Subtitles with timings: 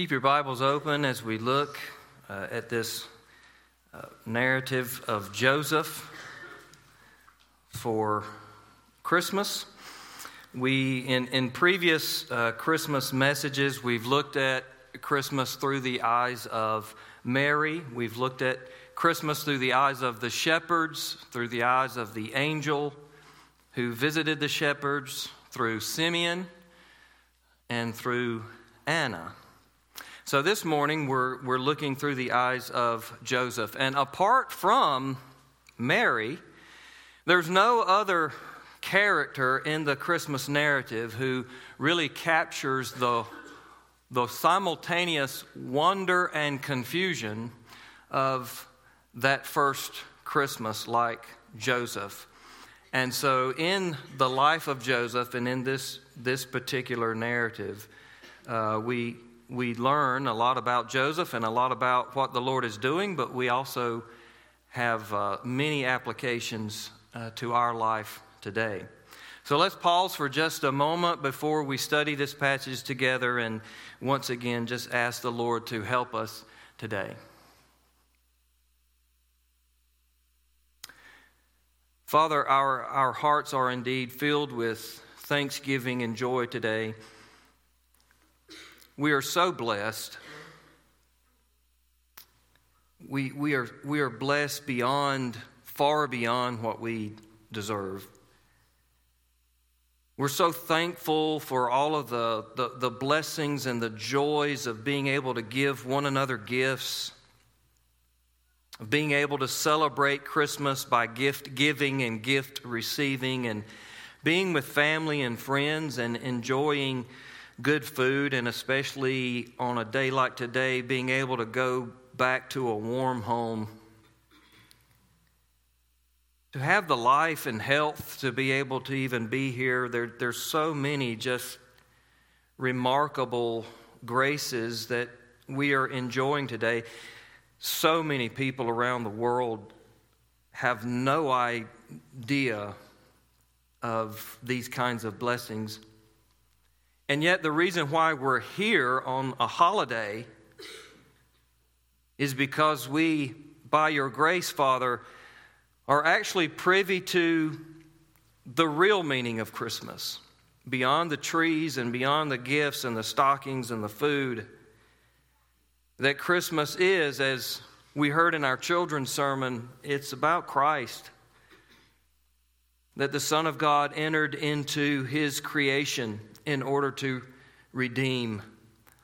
[0.00, 1.78] Keep your Bibles open as we look
[2.30, 3.06] uh, at this
[3.92, 6.10] uh, narrative of Joseph
[7.68, 8.24] for
[9.02, 9.66] Christmas.
[10.54, 14.64] We, in, in previous uh, Christmas messages, we've looked at
[15.02, 17.82] Christmas through the eyes of Mary.
[17.94, 18.58] We've looked at
[18.94, 22.94] Christmas through the eyes of the shepherds, through the eyes of the angel
[23.72, 26.46] who visited the shepherds, through Simeon,
[27.68, 28.44] and through
[28.86, 29.34] Anna.
[30.30, 33.74] So this morning we're, we're looking through the eyes of Joseph.
[33.76, 35.16] And apart from
[35.76, 36.38] Mary,
[37.26, 38.32] there's no other
[38.80, 41.46] character in the Christmas narrative who
[41.78, 43.24] really captures the,
[44.12, 47.50] the simultaneous wonder and confusion
[48.08, 48.68] of
[49.14, 49.90] that first
[50.22, 51.26] Christmas like
[51.58, 52.28] Joseph.
[52.92, 57.88] And so, in the life of Joseph and in this, this particular narrative,
[58.46, 59.16] uh, we
[59.50, 63.16] we learn a lot about Joseph and a lot about what the Lord is doing,
[63.16, 64.04] but we also
[64.68, 68.84] have uh, many applications uh, to our life today.
[69.42, 73.60] So let's pause for just a moment before we study this passage together and
[74.00, 76.44] once again just ask the Lord to help us
[76.78, 77.14] today.
[82.06, 84.80] Father, our, our hearts are indeed filled with
[85.18, 86.94] thanksgiving and joy today.
[89.00, 90.18] We are so blessed.
[93.08, 97.14] We, we, are, we are blessed beyond, far beyond what we
[97.50, 98.06] deserve.
[100.18, 105.06] We're so thankful for all of the, the, the, blessings and the joys of being
[105.06, 107.12] able to give one another gifts,
[108.80, 113.64] of being able to celebrate Christmas by gift giving and gift receiving, and
[114.22, 117.06] being with family and friends and enjoying
[117.62, 122.68] good food, and especially on a day like today, being able to go back to
[122.68, 123.68] a warm home.
[126.52, 130.42] To have the life and health to be able to even be here, there, there's
[130.42, 131.58] so many just
[132.58, 133.64] remarkable
[134.04, 135.08] graces that
[135.48, 136.82] we are enjoying today.
[137.58, 139.72] So many people around the world
[140.52, 142.74] have no idea
[143.82, 145.80] of these kinds of blessings.
[147.10, 150.24] And yet, the reason why we're here on a holiday
[152.18, 153.34] is because we,
[153.68, 155.00] by your grace, Father,
[155.88, 157.58] are actually privy to
[158.46, 160.20] the real meaning of Christmas.
[160.68, 164.46] Beyond the trees and beyond the gifts and the stockings and the food,
[165.98, 167.60] that Christmas is, as
[167.96, 171.10] we heard in our children's sermon, it's about Christ.
[172.96, 177.22] That the Son of God entered into his creation in order to
[177.72, 178.42] redeem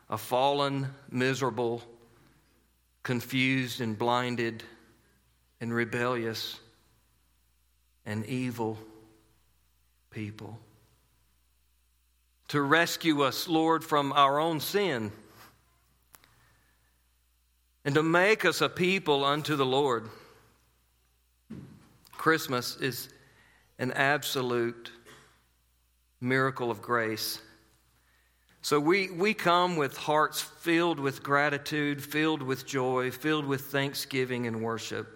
[0.08, 1.82] a fallen, miserable,
[3.02, 4.62] confused, and blinded,
[5.60, 6.58] and rebellious,
[8.04, 8.78] and evil
[10.10, 10.58] people.
[12.48, 15.10] To rescue us, Lord, from our own sin,
[17.84, 20.08] and to make us a people unto the Lord.
[22.12, 23.08] Christmas is
[23.78, 24.90] an absolute
[26.20, 27.40] miracle of grace.
[28.62, 34.46] So we, we come with hearts filled with gratitude, filled with joy, filled with thanksgiving
[34.46, 35.08] and worship.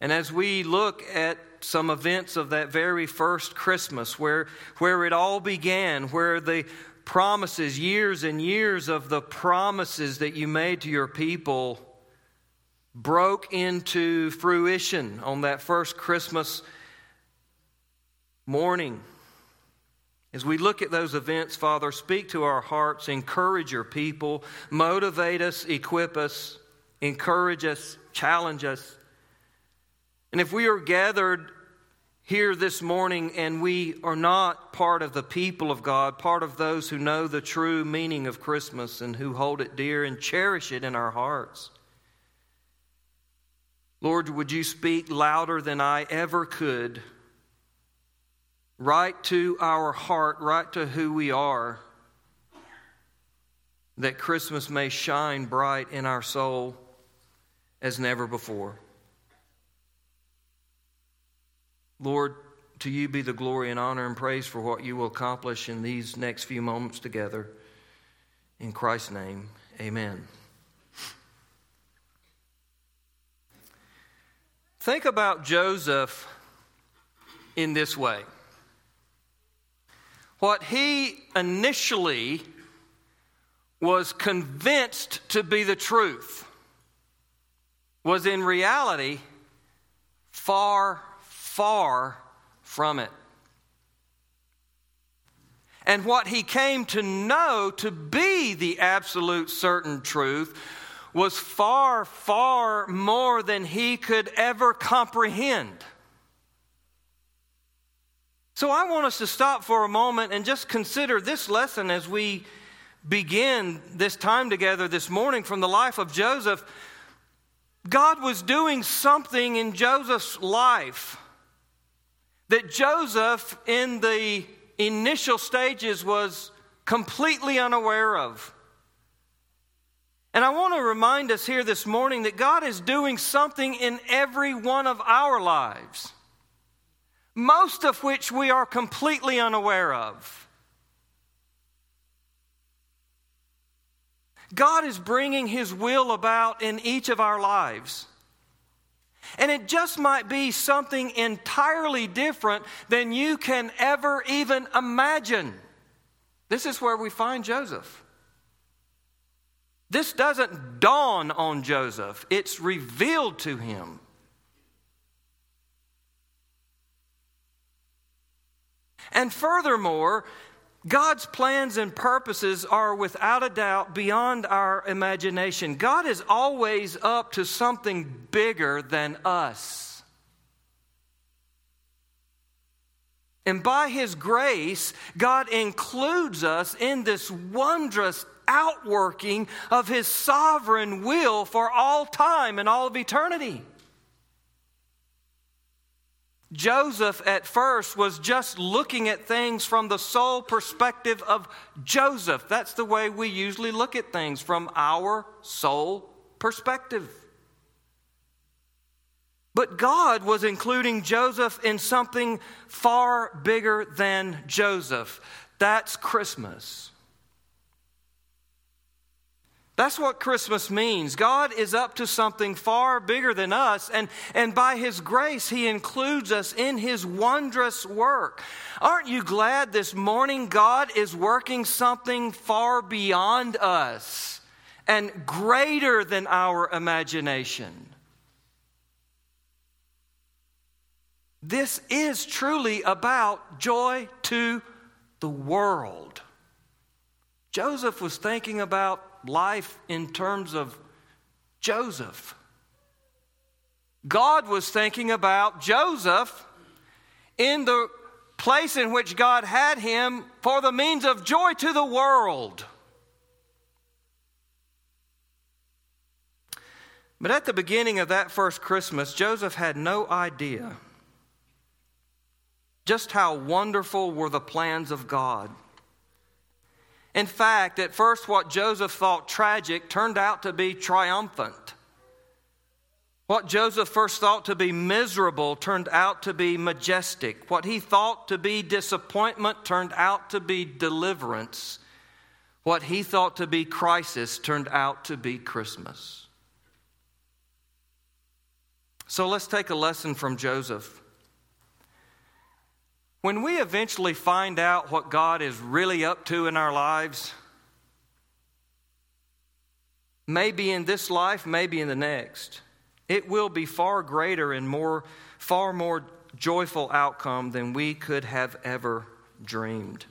[0.00, 4.46] And as we look at some events of that very first Christmas, where,
[4.78, 6.64] where it all began, where the
[7.04, 11.80] promises, years and years of the promises that you made to your people,
[12.94, 16.62] broke into fruition on that first Christmas
[18.46, 19.00] morning.
[20.32, 25.40] As we look at those events, Father, speak to our hearts, encourage your people, motivate
[25.40, 26.58] us, equip us,
[27.00, 28.96] encourage us, challenge us.
[30.32, 31.50] And if we are gathered
[32.22, 36.58] here this morning and we are not part of the people of God, part of
[36.58, 40.70] those who know the true meaning of Christmas and who hold it dear and cherish
[40.72, 41.70] it in our hearts,
[44.02, 47.02] Lord, would you speak louder than I ever could?
[48.78, 51.80] Right to our heart, right to who we are,
[53.98, 56.76] that Christmas may shine bright in our soul
[57.82, 58.78] as never before.
[62.00, 62.36] Lord,
[62.80, 65.82] to you be the glory and honor and praise for what you will accomplish in
[65.82, 67.48] these next few moments together.
[68.60, 69.48] In Christ's name,
[69.80, 70.26] amen.
[74.78, 76.28] Think about Joseph
[77.56, 78.20] in this way.
[80.38, 82.42] What he initially
[83.80, 86.46] was convinced to be the truth
[88.04, 89.18] was in reality
[90.30, 92.18] far, far
[92.62, 93.10] from it.
[95.84, 100.56] And what he came to know to be the absolute certain truth
[101.14, 105.84] was far, far more than he could ever comprehend.
[108.58, 112.08] So I want us to stop for a moment and just consider this lesson as
[112.08, 112.44] we
[113.08, 116.64] begin this time together this morning from the life of Joseph.
[117.88, 121.18] God was doing something in Joseph's life
[122.48, 124.44] that Joseph, in the
[124.76, 126.50] initial stages, was
[126.84, 128.52] completely unaware of.
[130.34, 134.00] And I want to remind us here this morning that God is doing something in
[134.08, 136.12] every one of our lives
[137.38, 140.48] most of which we are completely unaware of.
[144.52, 148.06] God is bringing His will about in each of our lives.
[149.38, 155.54] And it just might be something entirely different than you can ever even imagine.
[156.48, 158.02] This is where we find Joseph.
[159.90, 164.00] This doesn't dawn on Joseph, it's revealed to him.
[169.12, 170.24] And furthermore,
[170.86, 175.74] God's plans and purposes are without a doubt beyond our imagination.
[175.74, 180.02] God is always up to something bigger than us.
[183.44, 191.44] And by His grace, God includes us in this wondrous outworking of His sovereign will
[191.44, 193.62] for all time and all of eternity.
[196.52, 201.46] Joseph at first was just looking at things from the sole perspective of
[201.84, 202.46] Joseph.
[202.48, 206.08] That's the way we usually look at things from our sole
[206.38, 207.10] perspective.
[209.54, 215.20] But God was including Joseph in something far bigger than Joseph.
[215.58, 216.92] That's Christmas.
[219.78, 221.14] That's what Christmas means.
[221.14, 225.68] God is up to something far bigger than us, and, and by His grace, He
[225.68, 228.42] includes us in His wondrous work.
[228.80, 234.40] Aren't you glad this morning God is working something far beyond us
[234.88, 237.94] and greater than our imagination?
[241.40, 244.60] This is truly about joy to
[245.20, 246.20] the world.
[247.52, 250.78] Joseph was thinking about life in terms of
[251.60, 252.34] Joseph.
[254.06, 256.46] God was thinking about Joseph
[257.36, 257.88] in the
[258.36, 262.64] place in which God had him for the means of joy to the world.
[267.20, 270.76] But at the beginning of that first Christmas, Joseph had no idea
[272.88, 275.50] just how wonderful were the plans of God.
[277.14, 281.74] In fact, at first, what Joseph thought tragic turned out to be triumphant.
[283.26, 287.50] What Joseph first thought to be miserable turned out to be majestic.
[287.50, 291.78] What he thought to be disappointment turned out to be deliverance.
[292.62, 296.26] What he thought to be crisis turned out to be Christmas.
[299.06, 300.97] So let's take a lesson from Joseph.
[303.28, 307.34] When we eventually find out what God is really up to in our lives,
[310.26, 312.62] maybe in this life, maybe in the next,
[313.06, 315.04] it will be far greater and more,
[315.36, 316.06] far more
[316.36, 319.06] joyful outcome than we could have ever
[319.44, 320.06] dreamed.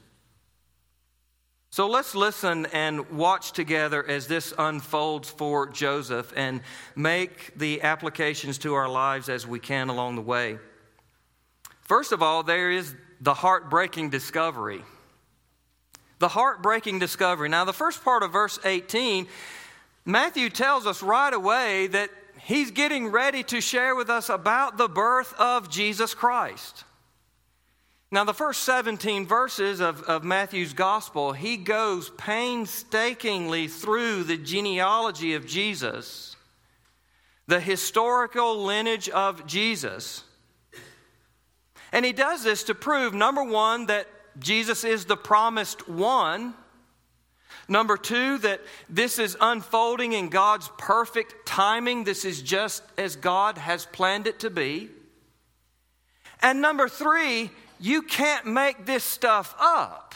[1.71, 6.61] So let's listen and watch together as this unfolds for Joseph and
[6.95, 10.59] make the applications to our lives as we can along the way.
[11.81, 14.83] First of all, there is the heartbreaking discovery.
[16.19, 17.49] The heartbreaking discovery.
[17.49, 19.27] Now, the first part of verse 18,
[20.05, 22.09] Matthew tells us right away that
[22.41, 26.83] he's getting ready to share with us about the birth of Jesus Christ.
[28.09, 35.33] Now, the first 17 verses of, of Matthew's gospel, he goes painstakingly through the genealogy
[35.33, 36.37] of Jesus,
[37.47, 40.23] the historical lineage of Jesus.
[41.91, 44.07] And he does this to prove number one, that
[44.39, 46.53] Jesus is the promised one.
[47.67, 52.03] Number two, that this is unfolding in God's perfect timing.
[52.03, 54.89] This is just as God has planned it to be.
[56.41, 60.15] And number three, you can't make this stuff up.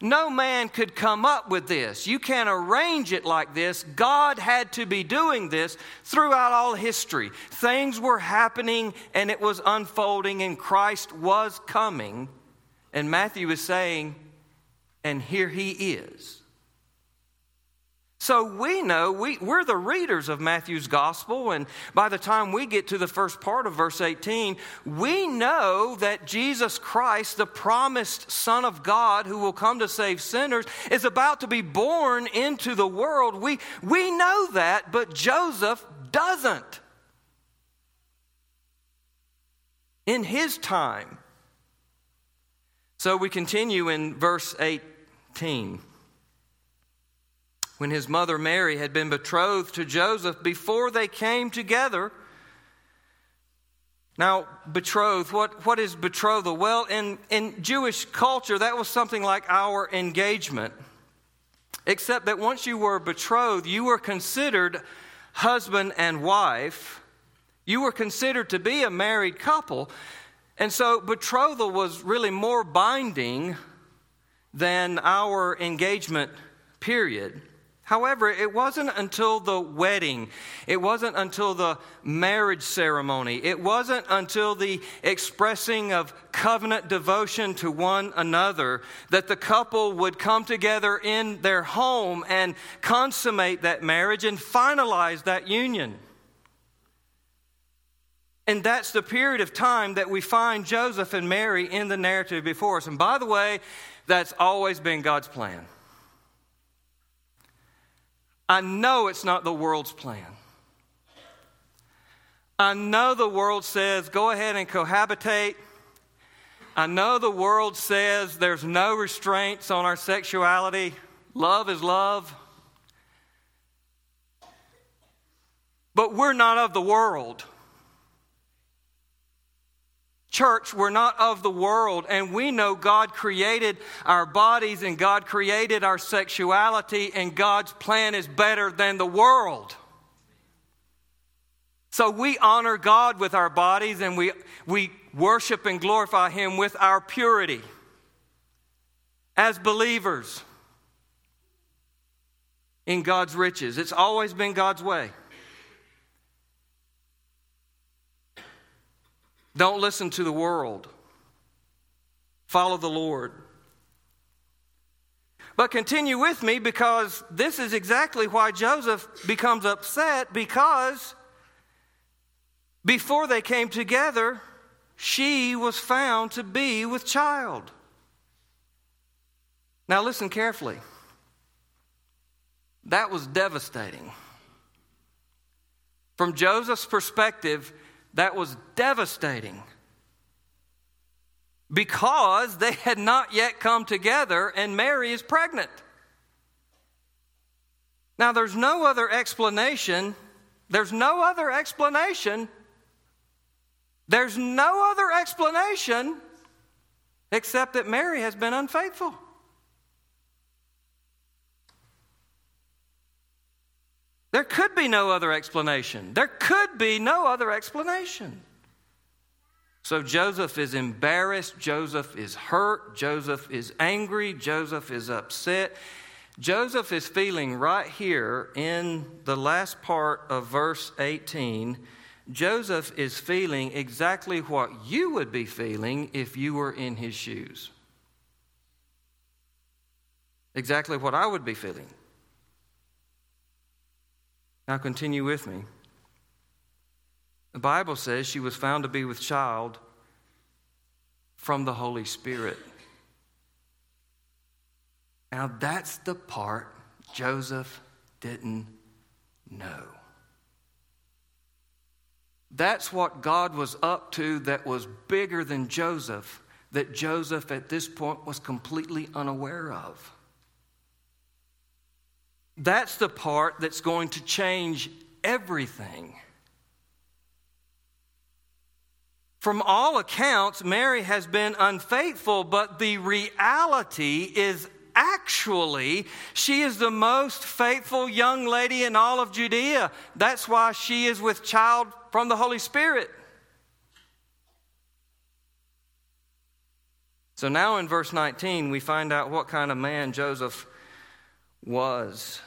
[0.00, 2.06] No man could come up with this.
[2.06, 3.82] You can't arrange it like this.
[3.96, 7.30] God had to be doing this throughout all history.
[7.50, 12.28] Things were happening and it was unfolding, and Christ was coming.
[12.92, 14.14] And Matthew is saying,
[15.02, 16.42] and here he is.
[18.28, 22.66] So we know we, we're the readers of Matthew's gospel, and by the time we
[22.66, 28.30] get to the first part of verse 18, we know that Jesus Christ, the promised
[28.30, 32.74] Son of God who will come to save sinners, is about to be born into
[32.74, 33.34] the world.
[33.34, 35.82] We, we know that, but Joseph
[36.12, 36.80] doesn't.
[40.04, 41.16] In his time.
[42.98, 45.80] So we continue in verse 18
[47.78, 52.12] when his mother Mary had been betrothed to Joseph before they came together.
[54.18, 56.56] Now, betrothed, what, what is betrothal?
[56.56, 60.74] Well, in, in Jewish culture, that was something like our engagement.
[61.86, 64.82] Except that once you were betrothed, you were considered
[65.32, 67.00] husband and wife.
[67.64, 69.88] You were considered to be a married couple.
[70.58, 73.56] And so betrothal was really more binding
[74.52, 76.32] than our engagement
[76.80, 77.40] period.
[77.88, 80.28] However, it wasn't until the wedding,
[80.66, 87.70] it wasn't until the marriage ceremony, it wasn't until the expressing of covenant devotion to
[87.70, 94.24] one another that the couple would come together in their home and consummate that marriage
[94.24, 95.98] and finalize that union.
[98.46, 102.44] And that's the period of time that we find Joseph and Mary in the narrative
[102.44, 102.86] before us.
[102.86, 103.60] And by the way,
[104.06, 105.64] that's always been God's plan.
[108.48, 110.24] I know it's not the world's plan.
[112.58, 115.54] I know the world says go ahead and cohabitate.
[116.76, 120.94] I know the world says there's no restraints on our sexuality.
[121.34, 122.34] Love is love.
[125.94, 127.44] But we're not of the world.
[130.30, 135.24] Church, we're not of the world, and we know God created our bodies and God
[135.24, 139.74] created our sexuality, and God's plan is better than the world.
[141.90, 144.32] So we honor God with our bodies and we,
[144.66, 147.62] we worship and glorify Him with our purity
[149.36, 150.42] as believers
[152.86, 153.78] in God's riches.
[153.78, 155.10] It's always been God's way.
[159.58, 160.86] Don't listen to the world.
[162.46, 163.32] Follow the Lord.
[165.56, 171.16] But continue with me because this is exactly why Joseph becomes upset because
[172.84, 174.40] before they came together,
[174.94, 177.72] she was found to be with child.
[179.88, 180.76] Now, listen carefully.
[182.84, 184.12] That was devastating.
[186.16, 187.72] From Joseph's perspective,
[188.18, 189.62] that was devastating
[191.72, 195.70] because they had not yet come together and Mary is pregnant.
[198.18, 200.16] Now, there's no other explanation.
[200.68, 202.48] There's no other explanation.
[204.08, 206.16] There's no other explanation
[207.30, 209.14] except that Mary has been unfaithful.
[214.38, 216.14] There could be no other explanation.
[216.14, 218.40] There could be no other explanation.
[219.82, 221.58] So Joseph is embarrassed.
[221.58, 222.96] Joseph is hurt.
[222.96, 224.34] Joseph is angry.
[224.34, 225.74] Joseph is upset.
[226.38, 231.76] Joseph is feeling right here in the last part of verse 18.
[232.30, 237.72] Joseph is feeling exactly what you would be feeling if you were in his shoes.
[240.54, 241.88] Exactly what I would be feeling.
[244.68, 245.64] Now, continue with me.
[247.52, 249.78] The Bible says she was found to be with child
[251.36, 252.58] from the Holy Spirit.
[255.32, 256.74] Now, that's the part
[257.14, 257.80] Joseph
[258.20, 258.66] didn't
[259.50, 259.84] know.
[262.50, 267.88] That's what God was up to that was bigger than Joseph, that Joseph at this
[267.88, 270.12] point was completely unaware of.
[272.58, 274.90] That's the part that's going to change
[275.22, 276.14] everything.
[279.38, 286.90] From all accounts, Mary has been unfaithful, but the reality is actually she is the
[286.90, 289.92] most faithful young lady in all of Judea.
[290.16, 293.08] That's why she is with child from the Holy Spirit.
[297.36, 300.66] So now in verse 19, we find out what kind of man Joseph
[301.64, 302.40] was.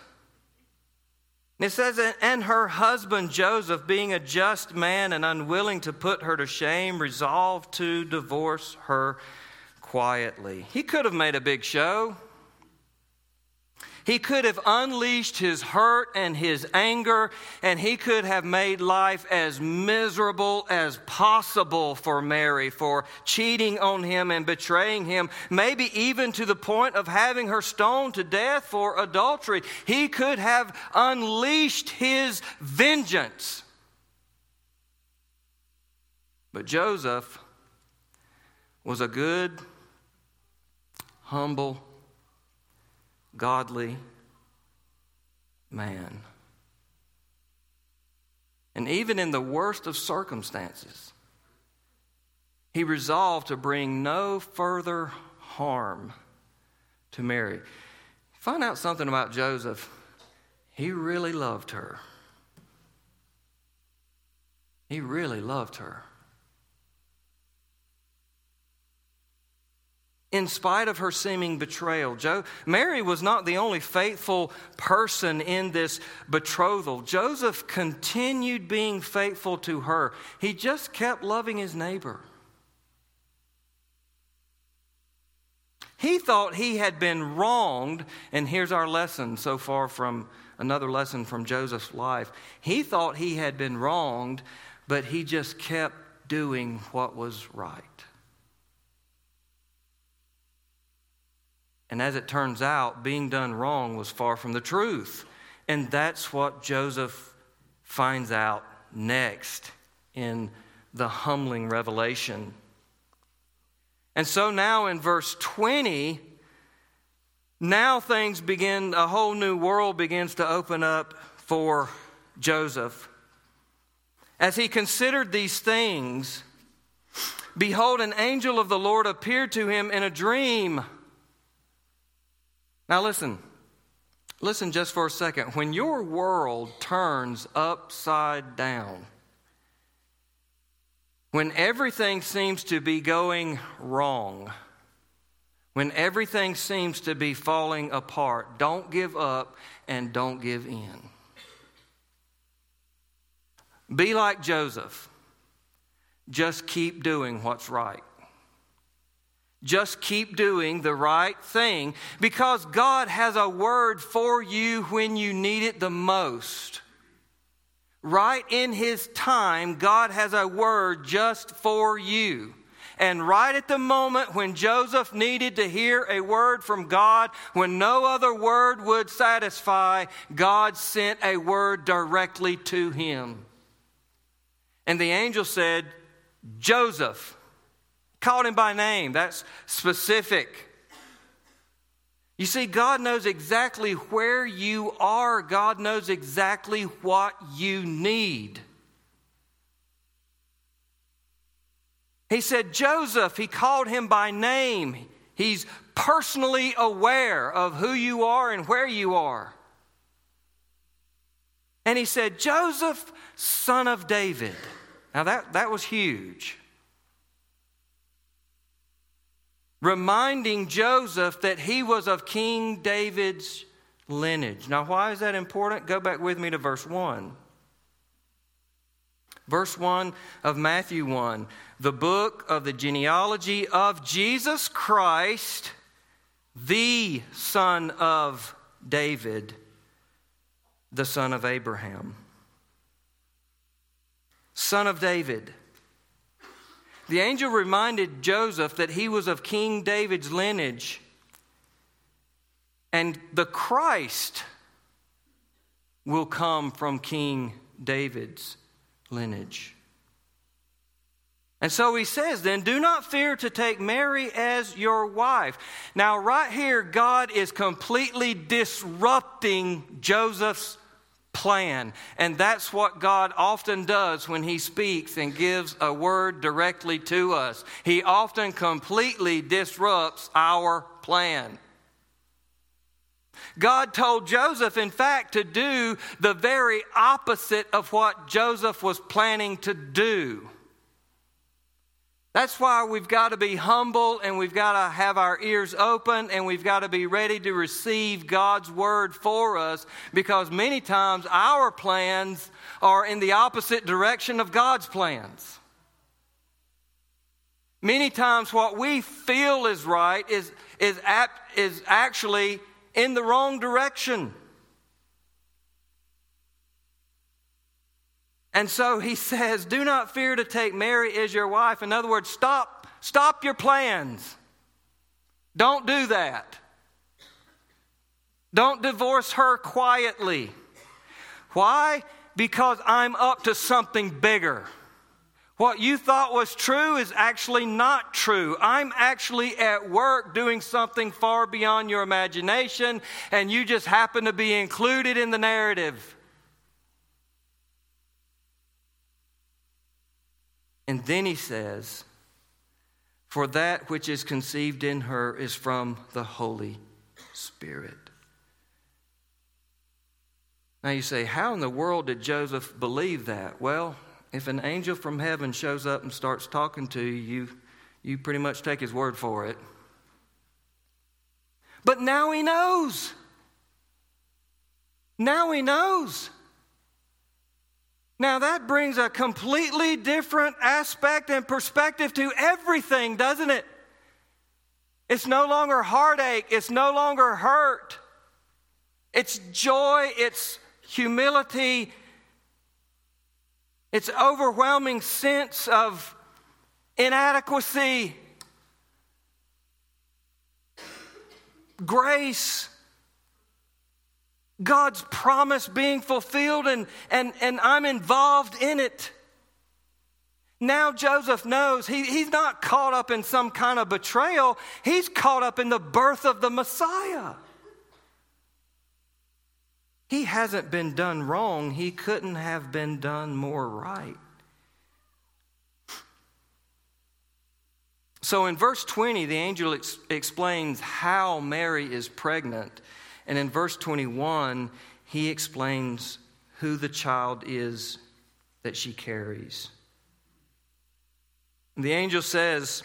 [1.62, 6.36] It says, and her husband Joseph, being a just man and unwilling to put her
[6.36, 9.18] to shame, resolved to divorce her
[9.80, 10.66] quietly.
[10.74, 12.16] He could have made a big show.
[14.04, 17.32] He could have unleashed his hurt and his anger,
[17.62, 24.04] and he could have made life as miserable as possible for Mary for cheating on
[24.04, 28.66] him and betraying him, maybe even to the point of having her stoned to death
[28.66, 29.62] for adultery.
[29.86, 33.64] He could have unleashed his vengeance.
[36.54, 37.40] But Joseph
[38.84, 39.60] was a good,
[41.24, 41.82] humble,
[43.36, 43.98] godly
[45.70, 46.22] man.
[48.76, 51.14] And even in the worst of circumstances,
[52.74, 56.14] he resolved to bring no further harm
[57.12, 57.60] to Mary.
[58.40, 59.90] Find out something about Joseph.
[60.72, 62.00] He really loved her.
[64.88, 66.04] He really loved her.
[70.32, 72.16] In spite of her seeming betrayal.
[72.16, 77.02] Jo- Mary was not the only faithful person in this betrothal.
[77.02, 82.22] Joseph continued being faithful to her, he just kept loving his neighbor.
[85.98, 91.26] He thought he had been wronged, and here's our lesson so far from another lesson
[91.26, 92.32] from Joseph's life.
[92.60, 94.42] He thought he had been wronged,
[94.88, 95.96] but he just kept
[96.28, 97.84] doing what was right.
[101.92, 105.26] And as it turns out, being done wrong was far from the truth.
[105.68, 107.34] And that's what Joseph
[107.84, 109.72] finds out next
[110.14, 110.50] in
[110.94, 112.54] the humbling revelation.
[114.16, 116.20] And so now in verse 20,
[117.60, 121.90] now things begin, a whole new world begins to open up for
[122.40, 123.10] Joseph.
[124.40, 126.44] As he considered these things,
[127.58, 130.84] behold, an angel of the Lord appeared to him in a dream.
[132.92, 133.40] Now, listen.
[134.42, 135.56] Listen just for a second.
[135.56, 139.06] When your world turns upside down,
[141.32, 144.52] when everything seems to be going wrong,
[145.72, 149.56] when everything seems to be falling apart, don't give up
[149.88, 151.10] and don't give in.
[153.96, 155.08] Be like Joseph.
[156.30, 158.04] Just keep doing what's right.
[159.64, 165.34] Just keep doing the right thing because God has a word for you when you
[165.34, 166.82] need it the most.
[168.02, 172.56] Right in His time, God has a word just for you.
[172.98, 177.80] And right at the moment when Joseph needed to hear a word from God, when
[177.80, 183.46] no other word would satisfy, God sent a word directly to him.
[184.86, 185.86] And the angel said,
[186.60, 187.38] Joseph,
[188.22, 189.12] Called him by name.
[189.12, 190.70] That's specific.
[192.38, 198.60] You see, God knows exactly where you are, God knows exactly what you need.
[202.30, 205.06] He said, Joseph, he called him by name.
[205.36, 209.54] He's personally aware of who you are and where you are.
[211.86, 214.56] And he said, Joseph, son of David.
[215.14, 216.58] Now that, that was huge.
[219.82, 223.66] Reminding Joseph that he was of King David's
[224.08, 224.70] lineage.
[224.70, 225.88] Now, why is that important?
[225.88, 227.36] Go back with me to verse 1.
[229.48, 230.14] Verse 1
[230.44, 231.48] of Matthew 1,
[231.80, 235.72] the book of the genealogy of Jesus Christ,
[236.56, 238.56] the son of
[238.88, 239.54] David,
[240.92, 242.16] the son of Abraham.
[244.54, 245.54] Son of David.
[247.12, 251.02] The angel reminded Joseph that he was of King David's lineage.
[252.94, 254.46] And the Christ
[256.06, 257.52] will come from King
[257.84, 258.56] David's
[259.10, 259.76] lineage.
[261.60, 265.58] And so he says, then, do not fear to take Mary as your wife.
[265.94, 270.78] Now, right here, God is completely disrupting Joseph's
[271.34, 271.94] plan.
[272.18, 277.34] And that's what God often does when He speaks and gives a word directly to
[277.34, 277.64] us.
[277.84, 281.58] He often completely disrupts our plan.
[283.58, 289.58] God told Joseph, in fact, to do the very opposite of what Joseph was planning
[289.58, 290.50] to do.
[292.34, 296.32] That's why we've got to be humble and we've got to have our ears open
[296.32, 301.26] and we've got to be ready to receive God's word for us because many times
[301.30, 302.50] our plans
[302.82, 305.60] are in the opposite direction of God's plans.
[307.82, 312.62] Many times what we feel is right is, is, apt, is actually
[312.94, 314.34] in the wrong direction.
[318.54, 321.82] And so he says, Do not fear to take Mary as your wife.
[321.82, 324.36] In other words, stop, stop your plans.
[325.56, 326.58] Don't do that.
[328.54, 330.52] Don't divorce her quietly.
[331.52, 332.04] Why?
[332.36, 334.66] Because I'm up to something bigger.
[335.58, 338.58] What you thought was true is actually not true.
[338.60, 344.34] I'm actually at work doing something far beyond your imagination, and you just happen to
[344.34, 346.16] be included in the narrative.
[350.92, 352.04] And then he says,
[353.30, 356.80] For that which is conceived in her is from the Holy
[357.32, 358.10] Spirit.
[360.84, 363.62] Now you say, How in the world did Joseph believe that?
[363.62, 363.96] Well,
[364.34, 367.48] if an angel from heaven shows up and starts talking to you,
[368.04, 369.58] you, pretty much take his word for it.
[371.86, 373.14] But now he knows.
[375.18, 376.32] Now he knows.
[378.22, 383.66] Now, that brings a completely different aspect and perspective to everything, doesn't it?
[385.10, 387.98] It's no longer heartache, it's no longer hurt.
[389.12, 391.92] It's joy, it's humility,
[393.92, 396.16] it's overwhelming sense of
[396.98, 398.16] inadequacy,
[401.84, 402.70] grace.
[404.62, 409.12] God's promise being fulfilled, and, and, and I'm involved in it.
[410.60, 415.42] Now Joseph knows he, he's not caught up in some kind of betrayal, he's caught
[415.42, 417.34] up in the birth of the Messiah.
[420.08, 424.18] He hasn't been done wrong, he couldn't have been done more right.
[428.22, 432.82] So in verse 20, the angel ex- explains how Mary is pregnant.
[433.28, 434.70] And in verse 21,
[435.06, 436.18] he explains
[436.60, 437.98] who the child is
[438.64, 439.70] that she carries.
[441.78, 442.84] The angel says,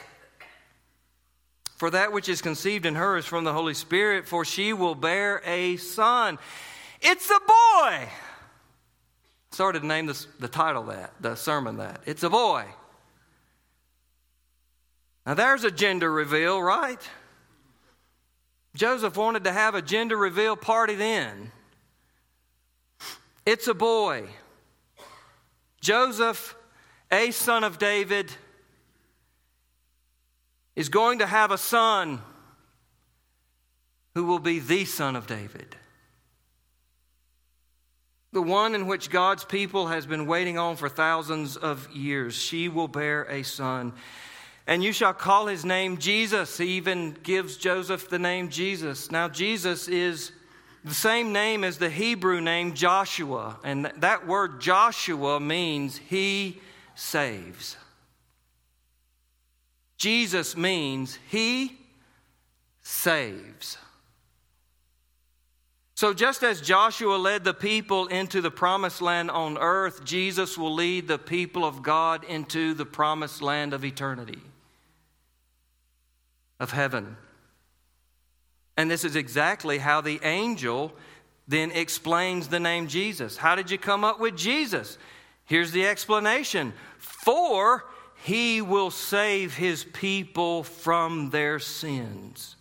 [1.77, 4.95] For that which is conceived in her is from the Holy Spirit, for she will
[4.95, 6.39] bear a son.
[7.01, 8.09] It's a boy.
[9.51, 12.01] Started to name this, the title that, the sermon that.
[12.07, 12.65] It's a boy.
[15.27, 17.01] Now there's a gender reveal, right?
[18.77, 21.51] Joseph wanted to have a gender reveal party then.
[23.47, 24.29] It's a boy.
[25.81, 26.55] Joseph,
[27.11, 28.31] a son of David,
[30.75, 32.21] is going to have a son
[34.15, 35.77] who will be the son of David.
[38.33, 42.35] The one in which God's people has been waiting on for thousands of years.
[42.35, 43.95] She will bear a son
[44.67, 46.59] and you shall call his name Jesus.
[46.59, 49.13] He even gives Joseph the name Jesus.
[49.13, 50.33] Now, Jesus is
[50.85, 53.59] the same name as the Hebrew name Joshua.
[53.63, 56.61] And that word Joshua means he
[56.97, 57.77] saves.
[59.99, 61.79] Jesus means he
[62.83, 63.79] saves.
[65.95, 70.75] So, just as Joshua led the people into the promised land on earth, Jesus will
[70.75, 74.43] lead the people of God into the promised land of eternity
[76.61, 77.17] of heaven.
[78.77, 80.93] And this is exactly how the angel
[81.49, 83.37] then explains the name Jesus.
[83.37, 84.99] How did you come up with Jesus?
[85.45, 87.85] Here's the explanation For
[88.23, 92.57] he will save his people from their sins.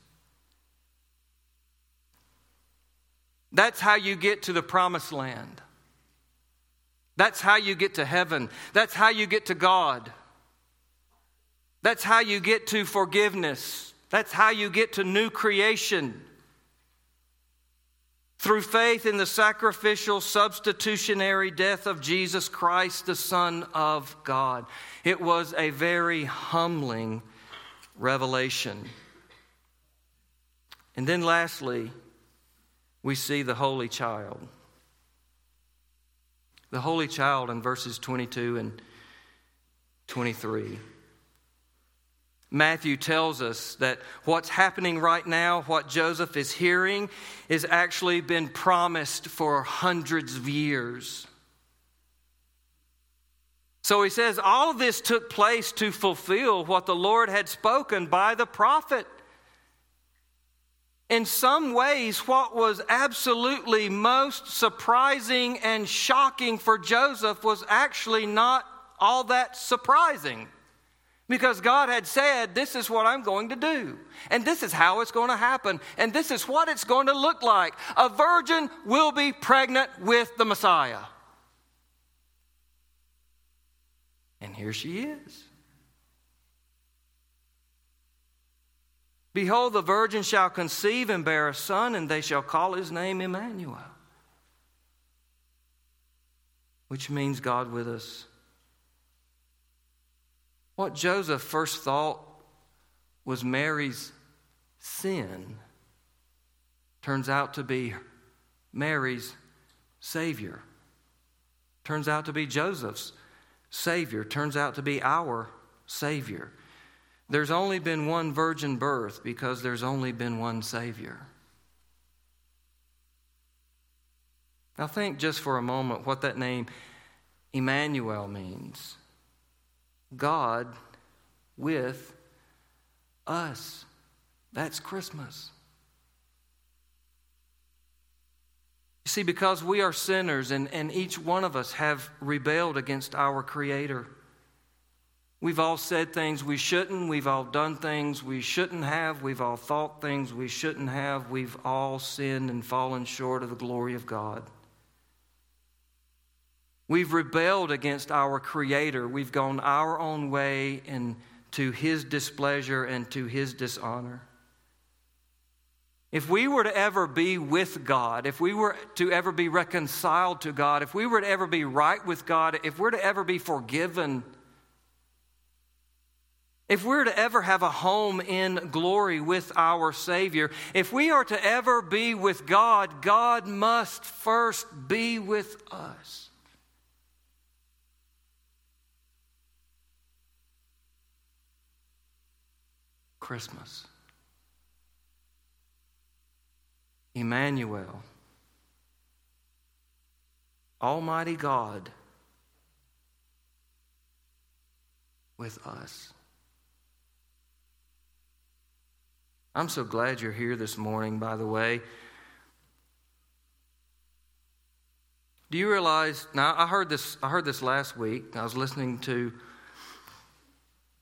[3.52, 5.62] That's how you get to the promised land.
[7.16, 8.50] That's how you get to heaven.
[8.74, 10.12] That's how you get to God.
[11.86, 13.94] That's how you get to forgiveness.
[14.10, 16.20] That's how you get to new creation.
[18.40, 24.66] Through faith in the sacrificial, substitutionary death of Jesus Christ, the Son of God.
[25.04, 27.22] It was a very humbling
[28.00, 28.90] revelation.
[30.96, 31.92] And then lastly,
[33.04, 34.40] we see the Holy Child.
[36.72, 38.82] The Holy Child in verses 22 and
[40.08, 40.80] 23.
[42.52, 47.10] Matthew tells us that what's happening right now, what Joseph is hearing,
[47.50, 51.28] is actually been promised for hundreds of years.
[53.84, 58.36] So he says, all this took place to fulfill what the Lord had spoken by
[58.36, 59.06] the prophet.
[61.10, 68.66] In some ways, what was absolutely most surprising and shocking for Joseph was actually not
[69.00, 70.48] all that surprising.
[71.28, 73.98] Because God had said, This is what I'm going to do,
[74.30, 77.18] and this is how it's going to happen, and this is what it's going to
[77.18, 77.74] look like.
[77.98, 81.00] A virgin will be pregnant with the Messiah.
[84.40, 85.44] And here she is.
[89.34, 93.20] Behold, the virgin shall conceive and bear a son, and they shall call his name
[93.20, 93.84] Emmanuel,
[96.88, 98.26] which means God with us.
[100.76, 102.20] What Joseph first thought
[103.24, 104.12] was Mary's
[104.80, 105.58] sin
[107.02, 107.94] turns out to be
[108.74, 109.36] Mary's
[110.00, 110.62] Savior,
[111.84, 113.14] turns out to be Joseph's
[113.70, 115.50] Savior turns out to be our
[115.86, 116.52] Savior.
[117.30, 121.20] There's only been one virgin birth because there's only been one Savior.
[124.78, 126.68] Now, think just for a moment what that name
[127.54, 128.96] Emmanuel means
[130.18, 130.68] God
[131.58, 132.14] with
[133.28, 133.86] us.
[134.54, 135.52] That's Christmas.
[139.06, 143.14] You see, because we are sinners and, and each one of us have rebelled against
[143.14, 144.08] our Creator.
[145.42, 147.08] We've all said things we shouldn't.
[147.08, 149.22] We've all done things we shouldn't have.
[149.22, 151.30] We've all thought things we shouldn't have.
[151.30, 154.42] We've all sinned and fallen short of the glory of God.
[156.88, 159.08] We've rebelled against our Creator.
[159.08, 161.16] We've gone our own way and
[161.52, 164.22] to His displeasure and to His dishonor.
[166.12, 170.42] If we were to ever be with God, if we were to ever be reconciled
[170.42, 173.24] to God, if we were to ever be right with God, if we're to ever
[173.24, 174.24] be forgiven,
[176.70, 181.26] if we're to ever have a home in glory with our Savior, if we are
[181.26, 186.25] to ever be with God, God must first be with us.
[193.26, 193.88] Christmas.
[197.16, 198.04] Emmanuel,
[200.80, 201.90] Almighty God
[205.40, 206.14] with us.
[209.56, 211.82] I'm so glad you're here this morning, by the way.
[215.50, 218.36] Do you realize now I heard this I heard this last week.
[218.36, 219.34] I was listening to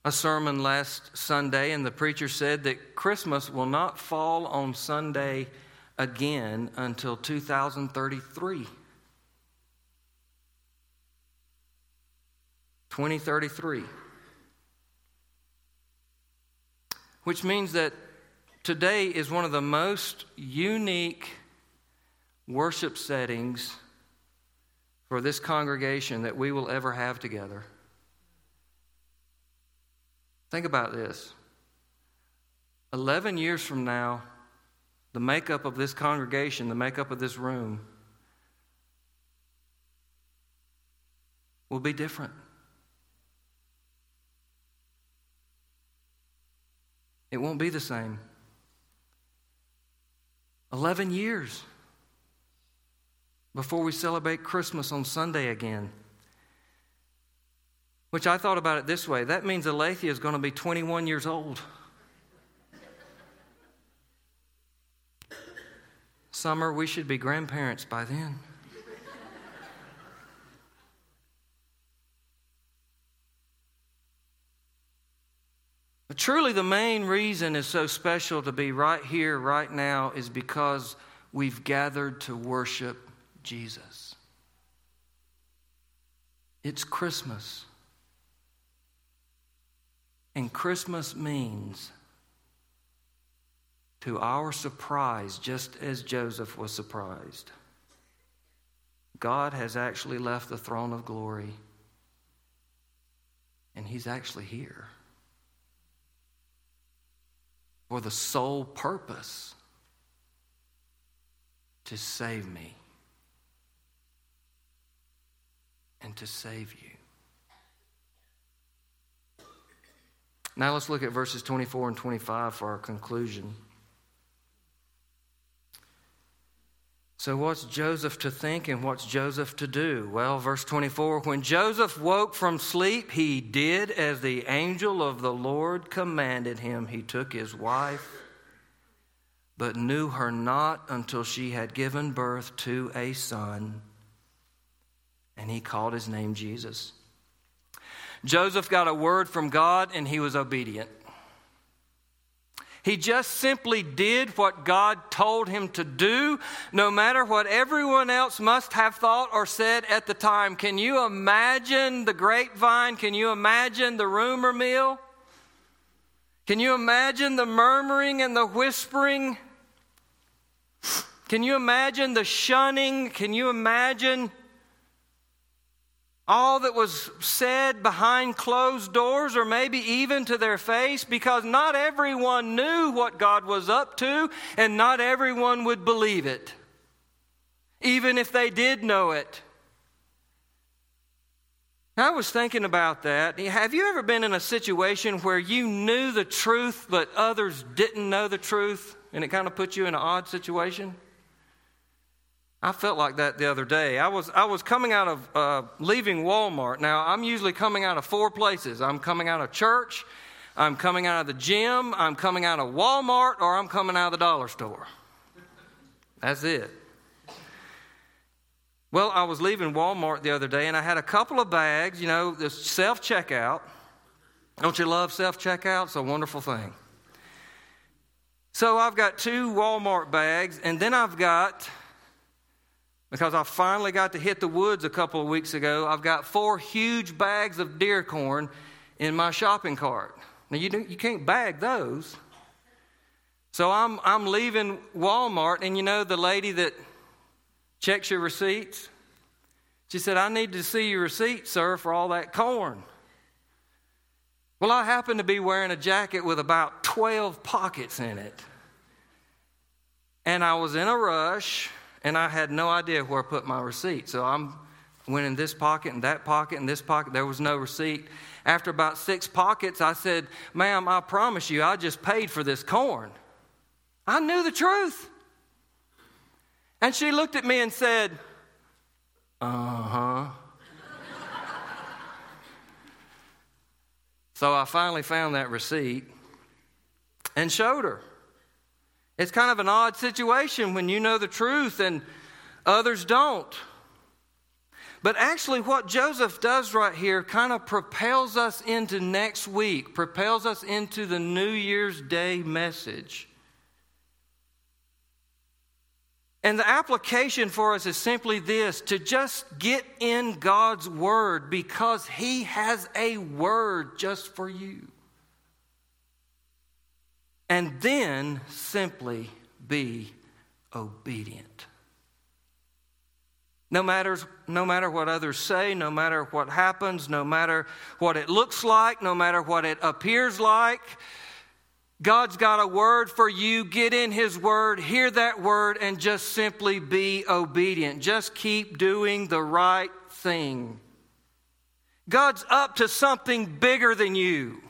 [0.06, 5.48] a sermon last Sunday and the preacher said that Christmas will not fall on Sunday
[5.98, 8.68] again until 2033.
[12.90, 13.84] 2033.
[17.24, 17.94] Which means that
[18.64, 21.30] today is one of the most unique
[22.48, 23.74] worship settings
[25.08, 27.64] for this congregation that we will ever have together.
[30.54, 31.34] Think about this
[32.94, 34.22] 11 years from now,
[35.12, 37.80] the makeup of this congregation, the makeup of this room,
[41.70, 42.34] will be different.
[47.32, 48.20] It won't be the same.
[50.72, 51.64] 11 years
[53.56, 55.92] before we celebrate Christmas on Sunday again.
[58.14, 61.08] Which I thought about it this way that means Alethea is going to be 21
[61.08, 61.60] years old.
[66.30, 68.38] Summer, we should be grandparents by then.
[76.08, 80.30] But truly, the main reason is so special to be right here, right now, is
[80.30, 80.96] because
[81.32, 83.10] we've gathered to worship
[83.42, 84.14] Jesus.
[86.64, 87.66] It's Christmas.
[90.36, 91.92] And Christmas means
[94.02, 97.52] to our surprise, just as Joseph was surprised,
[99.20, 101.54] God has actually left the throne of glory
[103.76, 104.88] and He's actually here
[107.88, 109.56] for the sole purpose
[111.86, 112.76] to save me
[116.02, 116.90] and to save you.
[120.56, 123.56] Now let's look at verses 24 and 25 for our conclusion.
[127.24, 130.10] So, what's Joseph to think and what's Joseph to do?
[130.12, 135.32] Well, verse 24 when Joseph woke from sleep, he did as the angel of the
[135.32, 136.88] Lord commanded him.
[136.88, 138.06] He took his wife,
[139.58, 143.82] but knew her not until she had given birth to a son,
[145.38, 146.92] and he called his name Jesus.
[148.26, 150.90] Joseph got a word from God and he was obedient.
[152.84, 156.38] He just simply did what God told him to do,
[156.74, 160.58] no matter what everyone else must have thought or said at the time.
[160.58, 162.98] Can you imagine the grapevine?
[162.98, 165.00] Can you imagine the rumor mill?
[166.46, 169.38] Can you imagine the murmuring and the whispering?
[171.30, 173.10] Can you imagine the shunning?
[173.12, 174.30] Can you imagine
[176.28, 181.76] all that was said behind closed doors or maybe even to their face because not
[181.76, 186.54] everyone knew what God was up to and not everyone would believe it,
[187.82, 189.42] even if they did know it.
[191.96, 193.38] I was thinking about that.
[193.38, 198.10] Have you ever been in a situation where you knew the truth but others didn't
[198.10, 200.96] know the truth and it kind of put you in an odd situation?
[202.64, 204.00] I felt like that the other day.
[204.00, 206.80] I was, I was coming out of uh, leaving Walmart.
[206.80, 210.06] Now, I'm usually coming out of four places I'm coming out of church,
[210.56, 214.08] I'm coming out of the gym, I'm coming out of Walmart, or I'm coming out
[214.08, 214.88] of the dollar store.
[216.22, 216.72] That's it.
[218.94, 222.00] Well, I was leaving Walmart the other day and I had a couple of bags,
[222.00, 223.60] you know, the self checkout.
[224.62, 225.86] Don't you love self checkout?
[225.86, 226.74] It's a wonderful thing.
[228.54, 231.68] So I've got two Walmart bags, and then I've got
[233.14, 235.86] because I finally got to hit the woods a couple of weeks ago.
[235.86, 238.50] I've got four huge bags of deer corn
[238.98, 240.18] in my shopping cart.
[240.50, 242.16] Now, you, you can't bag those.
[243.52, 246.74] So I'm, I'm leaving Walmart, and you know the lady that
[247.80, 248.90] checks your receipts?
[249.90, 252.82] She said, I need to see your receipt, sir, for all that corn.
[254.60, 258.42] Well, I happen to be wearing a jacket with about 12 pockets in it.
[260.26, 261.70] And I was in a rush
[262.04, 264.10] and I had no idea where I put my receipt.
[264.10, 264.56] So I'm
[265.08, 267.14] went in this pocket and that pocket and this pocket.
[267.14, 268.08] There was no receipt.
[268.46, 272.64] After about six pockets, I said, Ma'am, I promise you, I just paid for this
[272.64, 273.12] corn.
[274.08, 275.10] I knew the truth.
[276.82, 278.12] And she looked at me and said,
[279.42, 280.26] Uh huh.
[284.36, 286.06] so I finally found that receipt
[287.36, 288.02] and showed her.
[289.24, 292.02] It's kind of an odd situation when you know the truth and
[292.66, 293.56] others don't.
[295.02, 300.46] But actually, what Joseph does right here kind of propels us into next week, propels
[300.46, 303.30] us into the New Year's Day message.
[306.44, 312.06] And the application for us is simply this to just get in God's Word because
[312.06, 314.90] He has a Word just for you
[317.50, 319.30] and then simply
[319.68, 320.12] be
[320.76, 321.68] obedient.
[323.70, 327.66] No matter, no matter what others say, no matter what happens, no matter
[328.00, 330.82] what it looks like, no matter what it appears like,
[332.02, 333.66] God's got a word for you.
[333.66, 338.02] Get in His word, hear that word, and just simply be obedient.
[338.02, 340.80] Just keep doing the right thing.
[342.10, 344.63] God's up to something bigger than you.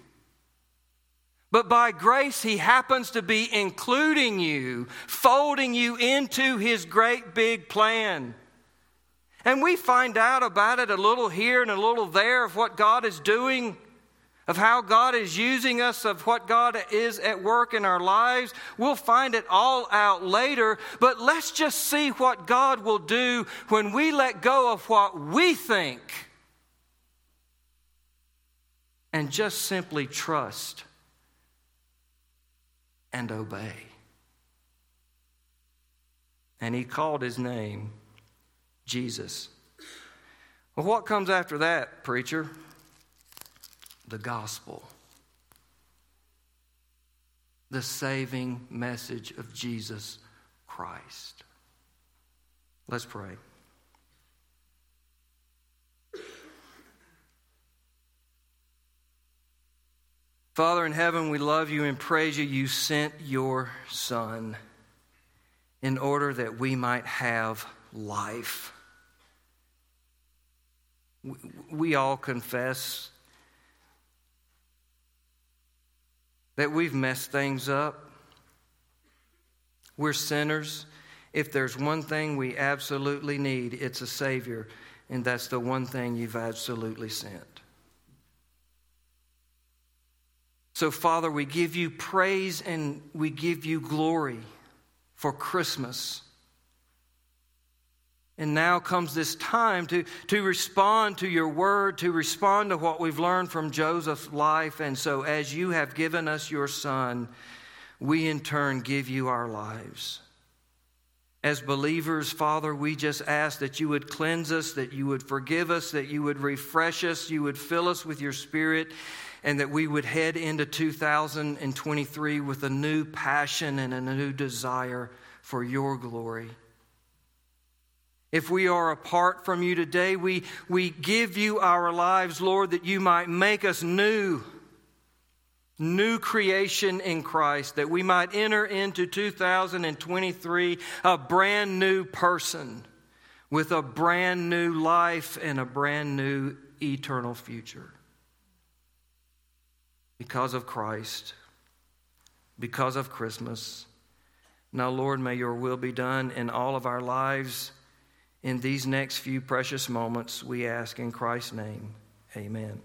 [1.54, 7.70] But by grace, He happens to be including you, folding you into His great big
[7.70, 8.34] plan.
[9.46, 12.76] And we find out about it a little here and a little there of what
[12.76, 13.78] God is doing,
[14.48, 18.52] of how God is using us, of what God is at work in our lives.
[18.80, 23.92] We'll find it all out later, but let's just see what God will do when
[23.92, 26.02] we let go of what we think
[29.12, 30.86] and just simply trust
[33.13, 33.73] and obey.
[36.60, 37.91] And he called his name
[38.86, 39.49] Jesus.
[40.76, 42.49] Well, what comes after that, preacher?
[44.08, 44.84] The gospel.
[47.69, 50.20] The saving message of Jesus
[50.68, 51.43] Christ.
[52.88, 53.38] Let's pray.
[60.54, 62.43] Father in heaven, we love you and praise you.
[62.45, 64.56] You sent your Son
[65.82, 68.72] in order that we might have life.
[71.72, 73.10] We all confess
[76.56, 78.12] that we've messed things up.
[79.97, 80.86] We're sinners
[81.34, 84.68] If there's one thing we absolutely need, it's a Savior,
[85.10, 87.53] and that's the one thing you've absolutely sent.
[90.84, 94.40] So, Father, we give you praise and we give you glory
[95.16, 96.22] for Christmas.
[98.38, 103.00] And now comes this time to, to respond to your word, to respond to what
[103.00, 104.82] we've learned from Joseph's life.
[104.82, 107.30] And so, as you have given us your son,
[108.02, 110.20] we in turn give you our lives.
[111.46, 115.72] As believers, Father, we just ask that you would cleanse us, that you would forgive
[115.72, 118.90] us, that you would refresh us, you would fill us with your spirit,
[119.44, 125.12] and that we would head into 2023 with a new passion and a new desire
[125.41, 126.50] for your glory.
[128.32, 132.86] If we are apart from you today, we, we give you our lives, Lord, that
[132.86, 134.41] you might make us new,
[135.78, 142.84] new creation in Christ, that we might enter into 2023 a brand new person
[143.52, 147.91] with a brand new life and a brand new eternal future
[150.18, 151.34] because of Christ,
[152.59, 153.86] because of Christmas.
[154.72, 157.72] Now, Lord, may your will be done in all of our lives.
[158.41, 161.93] In these next few precious moments, we ask in Christ's name,
[162.36, 162.82] amen.